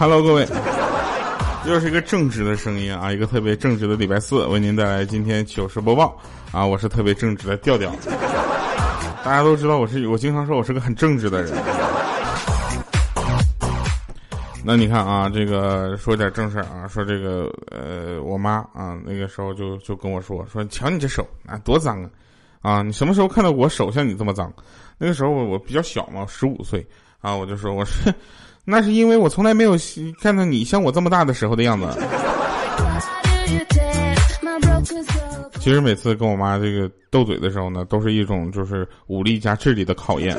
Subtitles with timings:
[0.00, 0.48] Hello，各位，
[1.66, 6.18] 又是一个正直的声音啊，一个特别正直的礼拜四，为您带来今天糗事播报
[6.52, 7.94] 啊，我是特别正直的调调。
[9.22, 11.52] 大家都知道我是，我经常说我是个很正直的人。
[14.64, 22.10] 那你看啊，这个说点正事儿啊，说这个呃，我妈啊，那个时候就就跟我说说，瞧你这手啊，多脏啊！
[22.62, 24.50] 啊，你什么时候看到我手像你这么脏？
[24.96, 26.86] 那个时候我我比较小嘛，十五岁
[27.20, 28.10] 啊，我就说我是，
[28.64, 29.76] 那是因为我从来没有
[30.22, 31.86] 看到你像我这么大的时候的样子。
[35.58, 40.36] 其实每次跟我妈这个斗嘴的时候呢，都是一种就是武力加智力的考验。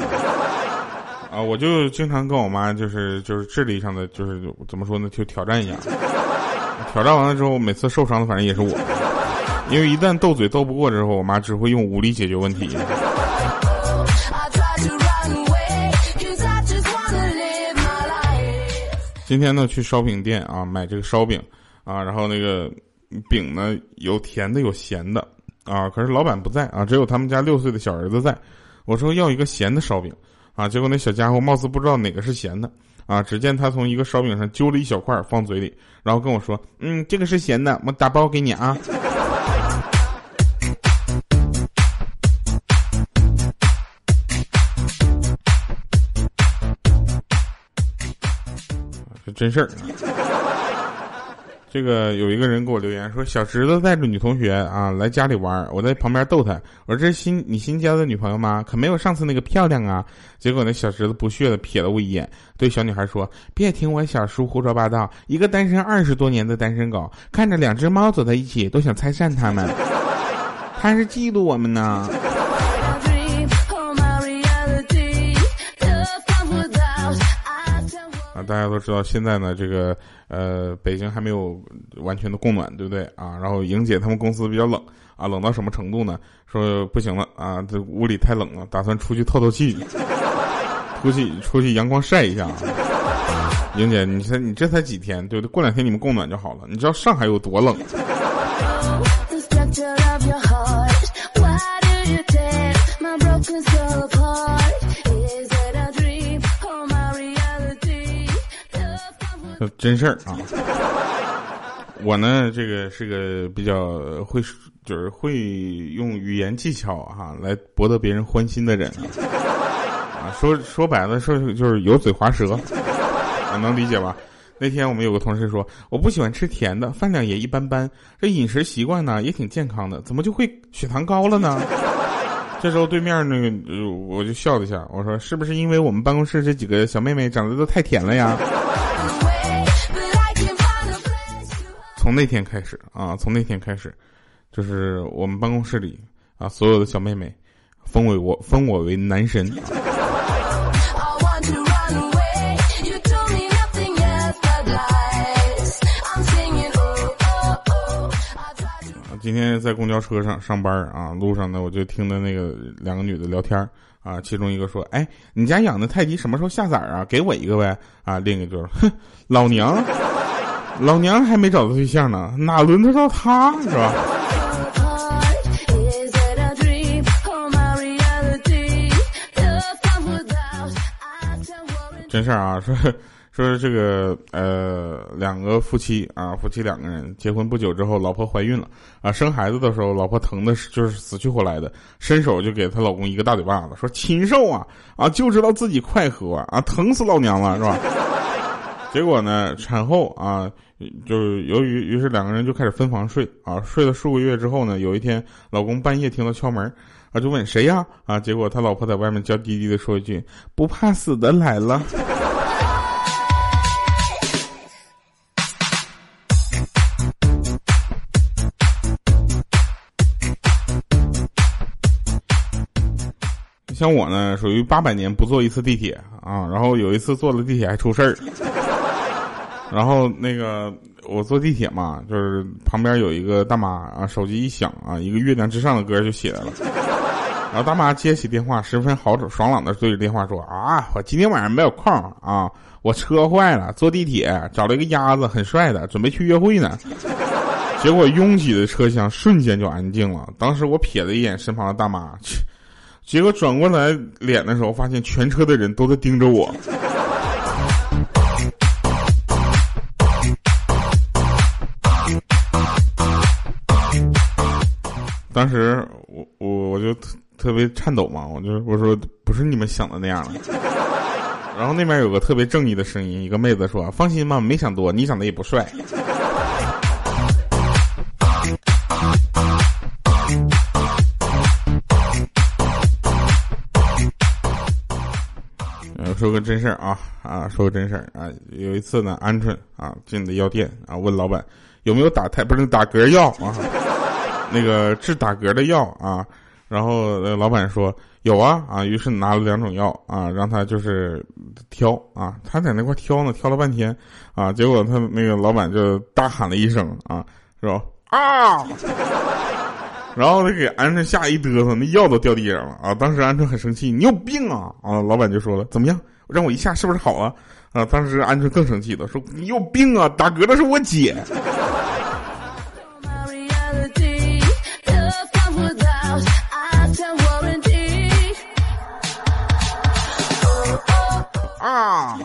[1.32, 5.76] 啊，我就经常跟我妈就是就是智力上的就是怎么说呢，就挑战一下。
[6.92, 8.70] 挑战完了之后，每次受伤的反正也是我，
[9.70, 12.70] 因为一旦斗嘴斗不过之后，我妈只会用武力解决问题。
[19.32, 21.42] 今天呢，去烧饼店啊买这个烧饼
[21.86, 22.70] 啊，然后那个
[23.30, 25.26] 饼呢有甜的有咸的
[25.64, 28.38] 啊，可是老板不在啊，只有他们家六岁的小儿子在。
[28.84, 30.14] 我说要一个咸的烧饼
[30.54, 32.70] 啊，结果那小家伙貌似不知道哪个是咸的
[33.06, 35.74] 啊，只见他从一个烧饼上揪了一小块放嘴里，
[36.04, 38.78] 然后跟我说：“嗯，这个是咸的，我打包给你啊。”
[49.36, 49.70] 真事儿，
[51.70, 58.62] 这个有一个人给我留言说，小侄子带着女同学啊来家里玩，我在旁边逗他，我说这新你新交的女朋友吗？
[58.68, 60.04] 可没有上次那个漂亮啊。
[60.38, 69.70] 结果那小侄子不屑的瞥了我一眼，对小女孩说：“别听我小叔胡说八道，一个单身二十多年的单身狗，看着两只猫走在一起都想拆散他们，
[70.82, 72.10] 他是嫉妒我们呢。”
[78.44, 79.96] 大家都知道，现在呢，这个
[80.28, 81.60] 呃，北京还没有
[81.98, 83.38] 完全的供暖，对不对啊？
[83.42, 84.82] 然后莹姐他们公司比较冷
[85.16, 86.20] 啊，冷到什么程度呢？
[86.46, 89.78] 说不行了啊，这屋里太冷了，打算出去透透气，
[91.02, 92.50] 出去出去阳光晒一下。
[93.78, 95.52] 莹姐，你才你这才几天，对不对？
[95.52, 96.62] 过两天你们供暖就好了。
[96.68, 97.74] 你知道上海有多冷？
[109.78, 110.38] 真事儿啊！
[112.04, 114.42] 我呢，这个是个比较会，
[114.84, 115.36] 就是会
[115.94, 120.34] 用语言技巧哈来博得别人欢心的人啊。
[120.40, 124.16] 说说白了，说就是油嘴滑舌啊，能理解吧？
[124.58, 127.90] 那天我们有个同事说，我不喜欢吃甜的，饭量也一般般，
[128.20, 131.62] 这饮食习惯呢也挺健康的，怎么就会血糖高了呢？
[132.62, 138.38] 这时候对面那个我就笑了一下，我说是不是因为我们办公室这几个小妹妹长得都太甜了呀？
[142.02, 143.94] 从那天开始啊，从那天开始，
[144.52, 146.00] 就是我们办公室里
[146.40, 147.32] 啊，所有的小妹妹
[147.86, 149.46] 封为我封我为男神。
[159.22, 163.60] 今天在公交车上上班啊，路上呢我就听到那个两个女的聊天
[164.02, 167.06] 啊，其中一个说：“哎，你家养的泰迪什么时候下崽啊？
[167.08, 168.92] 给我一个呗。”啊，另一个就是：“哼，
[169.28, 169.78] 老娘。”
[170.80, 173.94] 老娘还没找到对象呢，哪轮得到他是吧？
[182.10, 182.76] 真事儿啊，说
[183.32, 188.68] 说这个呃，两个夫妻啊，夫妻两个人结婚不久之后，老婆怀孕了
[189.02, 194.68] 啊，生孩子的时候，老婆疼的是就是死去活来的，伸手就给她老公一个大嘴巴子，说禽兽啊
[194.98, 197.80] 啊，就知道自己快活啊，疼死老娘了是吧？
[198.94, 200.52] 结果呢，产后啊。
[201.06, 206.66] 就是由于，于是两个人就开始分房睡啊，睡了数个月之后呢，有一天老公半夜听到敲门，
[207.12, 207.86] 啊，就问谁呀？
[208.06, 210.26] 啊，结果他老婆在外面娇滴滴的说一句
[210.58, 211.84] ：“不怕死的来了。”
[223.76, 228.18] 像我呢，属于八百年不坐一次地铁啊，然后有一次坐了地铁还出事儿。
[229.72, 230.74] 然后那个
[231.08, 236.52] 我坐地铁嘛，就是旁边有一个大妈啊，手机一响啊，一个月亮之上的歌就起来了。
[237.54, 241.92] 然后大妈接起电话，十分豪爽朗的对着电话说：“啊，我今天晚上没有空
[242.22, 242.50] 啊，
[242.82, 246.78] 我车坏了，坐地铁找了一个鸭子，很帅的，准备去约会呢。”
[247.84, 250.30] 结果拥挤的车厢瞬间就安静了。
[250.38, 252.14] 当时我瞥了一眼身旁的大妈，
[253.04, 256.54] 结果转过来脸的时候，发现全车的人都在盯着我。
[265.34, 270.40] 当时我我我就特特别颤抖嘛，我就我说不是你们想的那样的。
[271.58, 275.66] 然后那边有个特别正义的声音，一个妹子说：“放心吧，没想多，你长得也不帅。”
[286.18, 288.30] 说个真事儿啊啊，说个真事儿啊！
[288.52, 291.44] 有一次呢，鹌鹑啊进的药店啊，问老板
[291.82, 293.56] 有没有打胎不是打嗝药啊，
[294.52, 296.26] 那个治打嗝的药啊。
[296.68, 301.22] 然后老板说有啊啊，于是拿了两种药啊，让他就是
[301.70, 302.36] 挑啊。
[302.46, 303.94] 他在那块挑呢，挑了半天
[304.36, 307.26] 啊，结果他那个老板就大喊了一声啊，
[307.60, 307.82] 是吧？
[308.10, 308.66] 啊！
[310.16, 312.94] 然后他给鹌鹑吓一嘚瑟，那药都掉地上了啊！
[312.94, 314.72] 当时鹌鹑很生气，你有病啊！
[314.82, 316.00] 啊，老板就说了，怎么样？
[316.28, 317.34] 让我一下是不是好了？
[317.74, 317.86] 啊！
[317.86, 320.08] 当时鹌鹑更生气了，说：“你有病啊！
[320.10, 321.16] 打嗝的是我姐。”
[331.62, 332.18] 啊！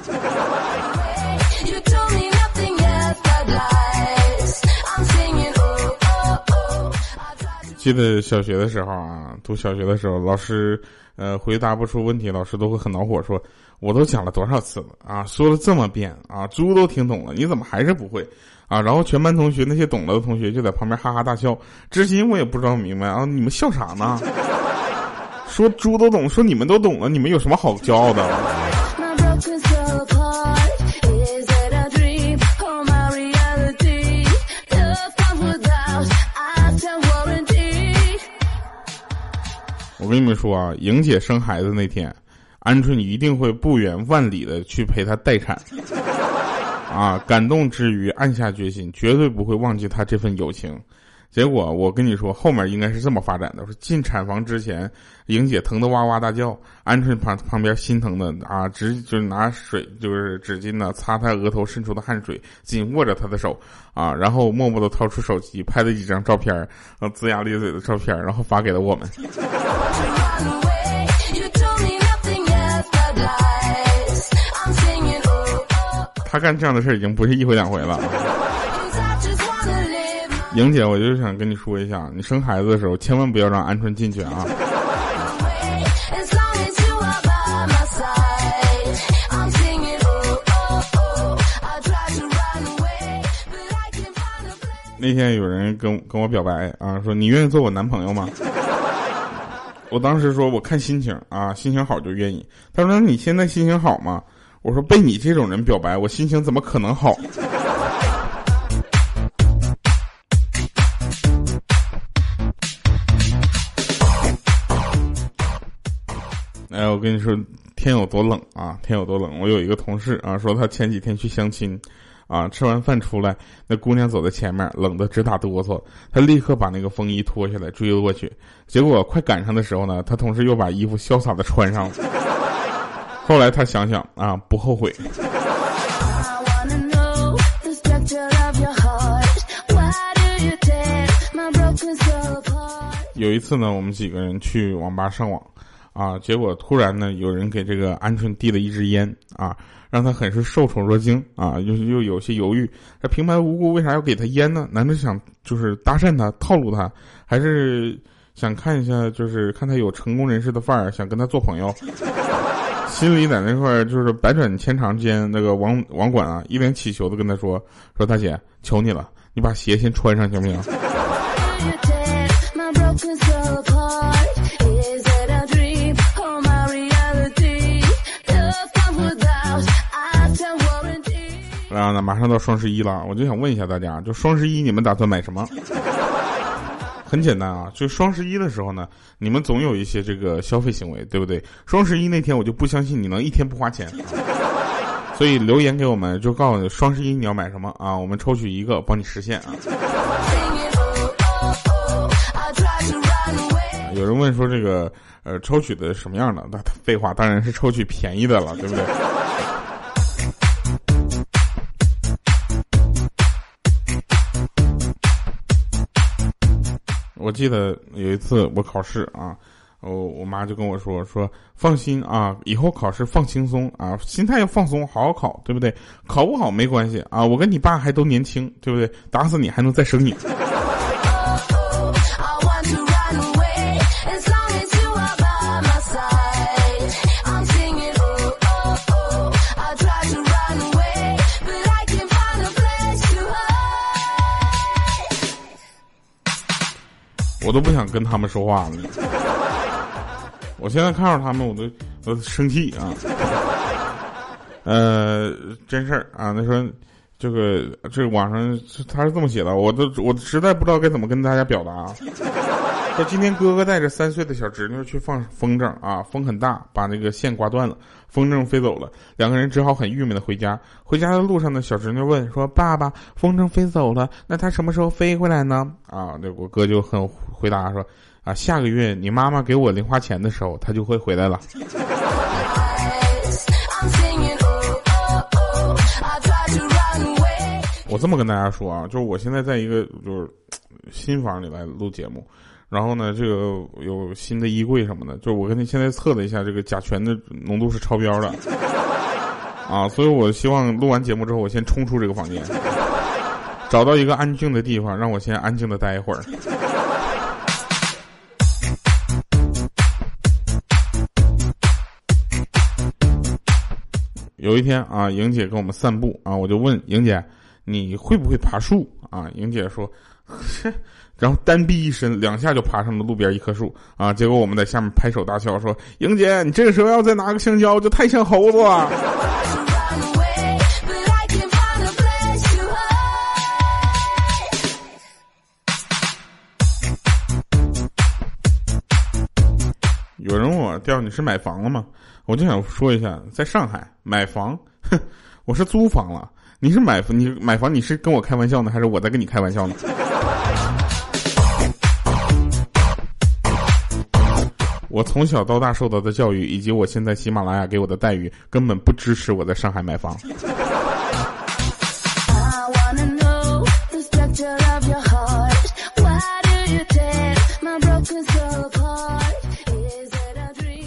[7.76, 10.80] 记得小学的时候啊，读小学的时候，老师
[11.16, 13.40] 呃回答不出问题，老师都会很恼火，说。
[13.78, 15.22] 我都讲了多少次了啊！
[15.26, 18.26] 说了这么遍啊，猪都听懂了，你怎么还是不会
[18.68, 18.80] 啊？
[18.80, 21.54] 然后全班同学那些懂了的同学就在旁边哈哈大笑。
[21.90, 24.18] 至今我也不知道明白啊，你们笑啥呢？
[25.46, 28.26] 说猪都懂，说你们都懂了，你们有什么好骄傲的？
[40.06, 42.14] 我跟你们说啊，莹姐生孩子那天。
[42.60, 45.60] 鹌鹑一定会不远万里的去陪她待产，
[46.88, 47.18] 啊！
[47.26, 50.78] 感动之余暗下决心，绝对不会忘记她这份友情。
[51.36, 54.90] 结果我跟你说，后面应该是这么发展的：说进产房之前，
[55.26, 63.54] 莹姐疼得哇哇大叫，鹌鹑旁旁边心疼的啊，直就是拿水就是纸巾呢擦她额头渗出的汗水，紧握着她的手
[63.92, 66.56] 啊，然后默默的掏出手机拍了几张照片，
[67.00, 69.06] 啊，龇牙咧嘴的照片，然后发给了我们。
[76.24, 78.00] 他干这样的事已经不是一回两回了。
[80.56, 84.46] 莹姐，我就想跟你说一下，你生孩子的时候千万不要让鹌鹑进去啊！
[94.98, 98.26] 那天有人跟跟我表白啊，说你愿意做我男朋友吗？
[99.90, 102.44] 我当时说我看心情啊，心情好就愿意。
[102.72, 104.22] 他说你现在心情好吗？
[104.62, 107.14] 我说被你这种人表白，我心情怎么可能好？
[116.76, 117.34] 哎，我跟你说，
[117.74, 118.78] 天有多冷啊！
[118.82, 119.40] 天有多冷！
[119.40, 121.80] 我有一个同事啊，说他前几天去相亲，
[122.26, 123.34] 啊，吃完饭出来，
[123.66, 128.30] 那姑娘走在前面，冷的直打哆嗦，他立刻把那个风衣脱下来追了过去，
[128.66, 131.94] 结果快赶上的时候呢，他同事又把衣服潇洒的穿上了。
[133.26, 134.94] 后来他想想啊，不后悔。
[143.14, 145.42] 有一次呢，我们几个人去网吧上网，
[145.96, 149.56] 啊，结果突然呢，有人给这个鹌鹑递了一支烟，啊，
[149.88, 152.70] 让他很是受宠若惊，啊，又又有些犹豫，
[153.02, 154.68] 这平白无故为啥要给他烟呢？
[154.70, 156.92] 难道想就是搭讪他、套路他，
[157.24, 157.98] 还是
[158.34, 161.74] 想看一下，就是看他有成功人士的范儿，想跟他做朋友？
[162.88, 167.62] 心里在那块儿就是百转千长间，那个网网管啊，一脸乞求的跟他说
[167.96, 170.58] ：“说大姐，求你了，你把鞋先穿上行不行？”
[181.76, 185.46] 啊，那马上到双十一了，我就想问一下大家，就双十一你们打算买什么？
[187.04, 191.42] 很简单啊，就双十一的时候呢，你们总有一些这个消费行为，对不对？
[191.66, 193.88] 双十一那天我就不相信你能一天不花钱，
[195.14, 197.96] 所以留言给我们，就告诉你双十一你要买什么啊？
[197.96, 199.54] 我们抽取一个帮你实现啊。
[203.94, 204.92] 有人问说这个
[205.22, 206.44] 呃抽取的什么样的？
[206.50, 208.84] 那废话，当然是抽取便宜的了，对不对？
[217.16, 219.36] 我记得有一次我考试啊，
[219.80, 225.74] 我我妈就跟我说说放心啊，以后考试放轻松啊，心态要放松，好好考，对不对？
[226.06, 228.90] 考不好没关系啊，我跟你爸还都年轻，对不对？
[229.10, 230.14] 打死你还能再生你。
[247.56, 248.76] 都不想跟他们说话了。
[250.58, 251.66] 我现在看着他们，我都
[252.04, 252.92] 都生气啊。
[254.64, 255.32] 呃，
[255.66, 256.62] 真事儿啊，他说
[257.18, 261.86] 这个这个网上他是这么写的，我都我实在不知道该怎么跟大家表达。
[262.96, 267.76] 说今天哥哥带着三岁的小侄女去放风筝啊，风很大，把那个线刮断了，
[268.08, 270.58] 风筝飞走了，两个人只好很郁闷的回家。
[270.82, 277.84] 回家的路上呢，小侄女问说：“爸爸，风筝飞走了，那它什么时候飞回来呢？”啊，那我哥就很回答说
[278.24, 281.38] ：“啊，下个月你妈妈给我零花钱的时候，它就会回来了。”
[287.90, 290.30] 我这么跟大家说啊，就是我现在在一个就是
[290.90, 292.26] 新房里来录节目。
[292.68, 298.28] 然后呢，这个有新的衣柜什么的，就是我跟你现在测了一下，这个甲醛的浓度是超标的，
[299.70, 302.42] 啊，所以我希望录完节目之后，我先冲出这个房间，
[303.70, 306.24] 找到一个安静的地方，让我先安静的待一会儿。
[314.38, 317.24] 有一天啊，莹姐跟我们散步啊，我就问莹姐，
[317.64, 319.30] 你会不会爬树啊？
[319.36, 319.88] 莹姐说。
[321.18, 324.12] 然后单臂一伸，两下就爬上了路边一棵树啊！
[324.12, 328.90] 结果我们在下面拍手大笑，说：“莹姐，你这个时候要再拿个香蕉，就太像猴子了。”
[340.18, 341.86] 有人问我：“调你是买房了吗？”
[342.26, 345.00] 我就想说一下，在上海买房，哼，
[345.46, 346.30] 我是租房了。
[346.58, 347.18] 你是买房？
[347.18, 347.72] 你买房？
[347.72, 349.74] 你是跟我开玩笑呢，还是我在跟你开玩笑呢？
[354.96, 360.16] 我从小到大受到的教育，以及我现在喜马拉雅给我的待遇，根本不支持我在上海买房。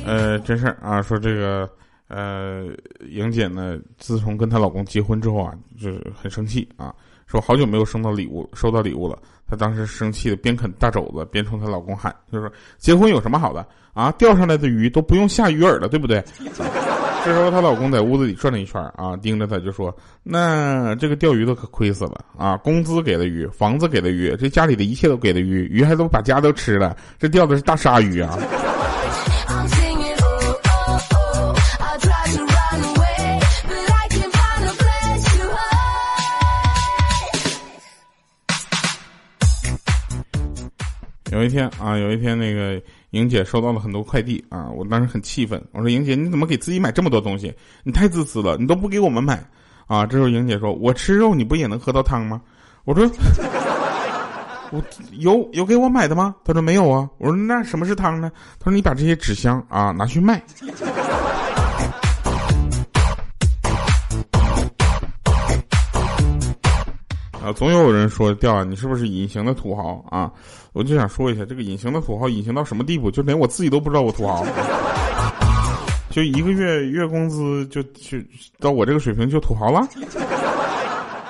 [0.07, 1.69] 呃，真事儿啊，说这个，
[2.07, 2.65] 呃，
[3.11, 6.91] 莹姐呢，自从跟她老公结婚之后啊，就是很生气啊。
[7.29, 9.15] 说好久没有收到礼物，收到礼物了。
[9.47, 14.11] 她当时生气的边啃大肘子边冲她老公喊：“就说结婚有什么好的啊？
[14.13, 16.23] 钓上来的鱼都不用下鱼饵了，对不对？”
[17.23, 22.57] 这时候她老公在屋子里转了一圈啊，盯着她就说：“那这个钓鱼的可亏死了啊！
[22.57, 28.39] 工资给的鱼，房子给的鱼，这家里的一切都给的鱼，鱼还都把家都吃了，这钓的是大鲨鱼啊！”
[41.39, 42.81] 有一天啊，有一天那个
[43.11, 47.53] 莹姐收到了很多快递啊，我当时很气愤，我说莹姐你怎么给自己买这么多东西？
[47.81, 49.41] 你太自私了，你都不给我们买
[49.87, 50.05] 啊！
[50.05, 52.41] 这时候莹姐说：“我吃肉，你不也能喝到汤吗？”
[52.83, 53.09] 我说
[54.71, 58.29] ：“我有有给我买的吗？”她说：“没有啊。”我说：“那什么是汤呢？”
[58.59, 60.43] 她说：“你把这些纸箱啊拿去卖。”
[67.43, 70.31] 啊，总有人说调啊，你是不是隐形的土豪啊？
[70.73, 73.09] 我就想说一下，这个隐形的土豪隐形到什么地步？
[73.09, 74.45] 就连我自己都不知道我土豪。
[76.11, 78.17] 就一个月月工资就就
[78.59, 79.87] 到我这个水平就土豪了。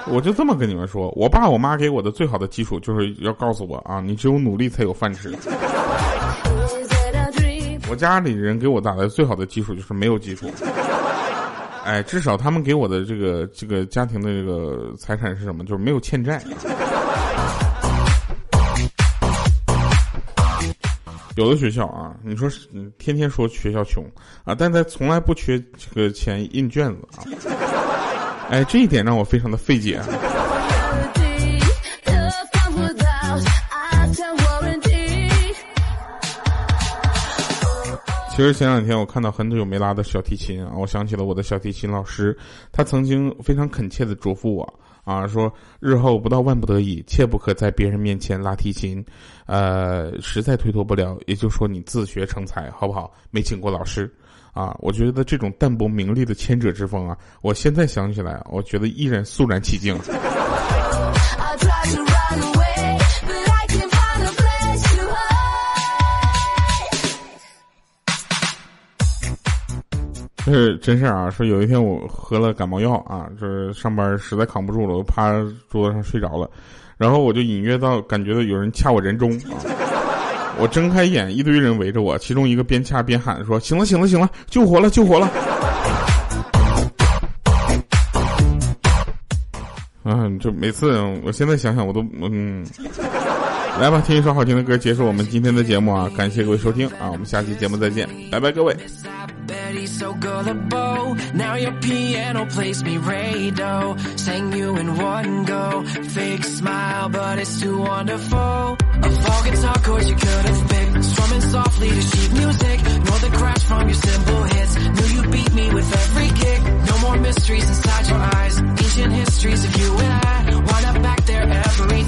[0.07, 5.31] 我就这么跟你们说，我爸我妈给我的最好的基础就是要告诉我啊，你只有努力才有饭吃。
[7.89, 10.49] 我家里人给我打的最好的基础就是没有基础。
[11.85, 15.63] 哎，至少他们给我的这个这个家庭的这个财产是什么？
[15.63, 16.41] 就是没有欠债。
[21.35, 22.67] 有的学校啊，你说是
[22.97, 24.03] 天天说学校穷
[24.43, 27.23] 啊，但他从来不缺这个钱印卷子啊。
[28.49, 30.01] 哎，这一点让我非常的费解。
[38.39, 42.33] 其实前两天我看到很久没拉的小提琴啊，我想起了我的小提琴老师，
[42.71, 49.05] 他曾经非常恳切的嘱咐我啊，说日后不到万不得已，切不可在别人面前拉提琴，
[49.45, 53.11] 呃，实在推脱不了，也就说你自学成才好不好？
[53.29, 54.09] 没请过老师
[54.53, 59.93] 啊，我觉得这种淡泊名利的谦者之风啊，我现在想起来，我觉得依然肃然起敬。
[70.49, 71.29] 是真事儿啊！
[71.29, 75.31] 说有一天我喝了感冒药啊，就是上班实在扛不住了，我趴
[75.69, 76.49] 桌子上睡着了，
[76.97, 79.55] 然后我就隐约到感觉到有人掐我人中啊！
[80.59, 85.29] 我睁开眼，一堆人围着我，其中一个边掐边喊说：“醒了，醒了，醒了，救活了，救活了！”
[90.03, 92.65] 啊，就每次我现在想想我都嗯，
[93.79, 96.11] 来吧，听一首好听的歌，结束我们今天的节目啊！
[96.17, 98.75] 感谢各位收听啊，我们下期节目再见，拜拜，各位。
[99.49, 101.15] Betty, so gullible.
[101.33, 103.97] Now your piano plays me radio.
[104.15, 105.83] Sang you in one go.
[105.85, 108.37] Fake smile, but it's too wonderful.
[108.37, 111.03] A all guitar chords you could have picked.
[111.03, 112.77] Strumming softly to sheet music.
[113.05, 114.75] Know the crash from your simple hits.
[114.75, 116.61] Knew you beat me with every kick.
[116.89, 118.59] No more mysteries inside your eyes.
[118.59, 120.55] Ancient histories of you and I.
[120.69, 121.98] Wind up back there every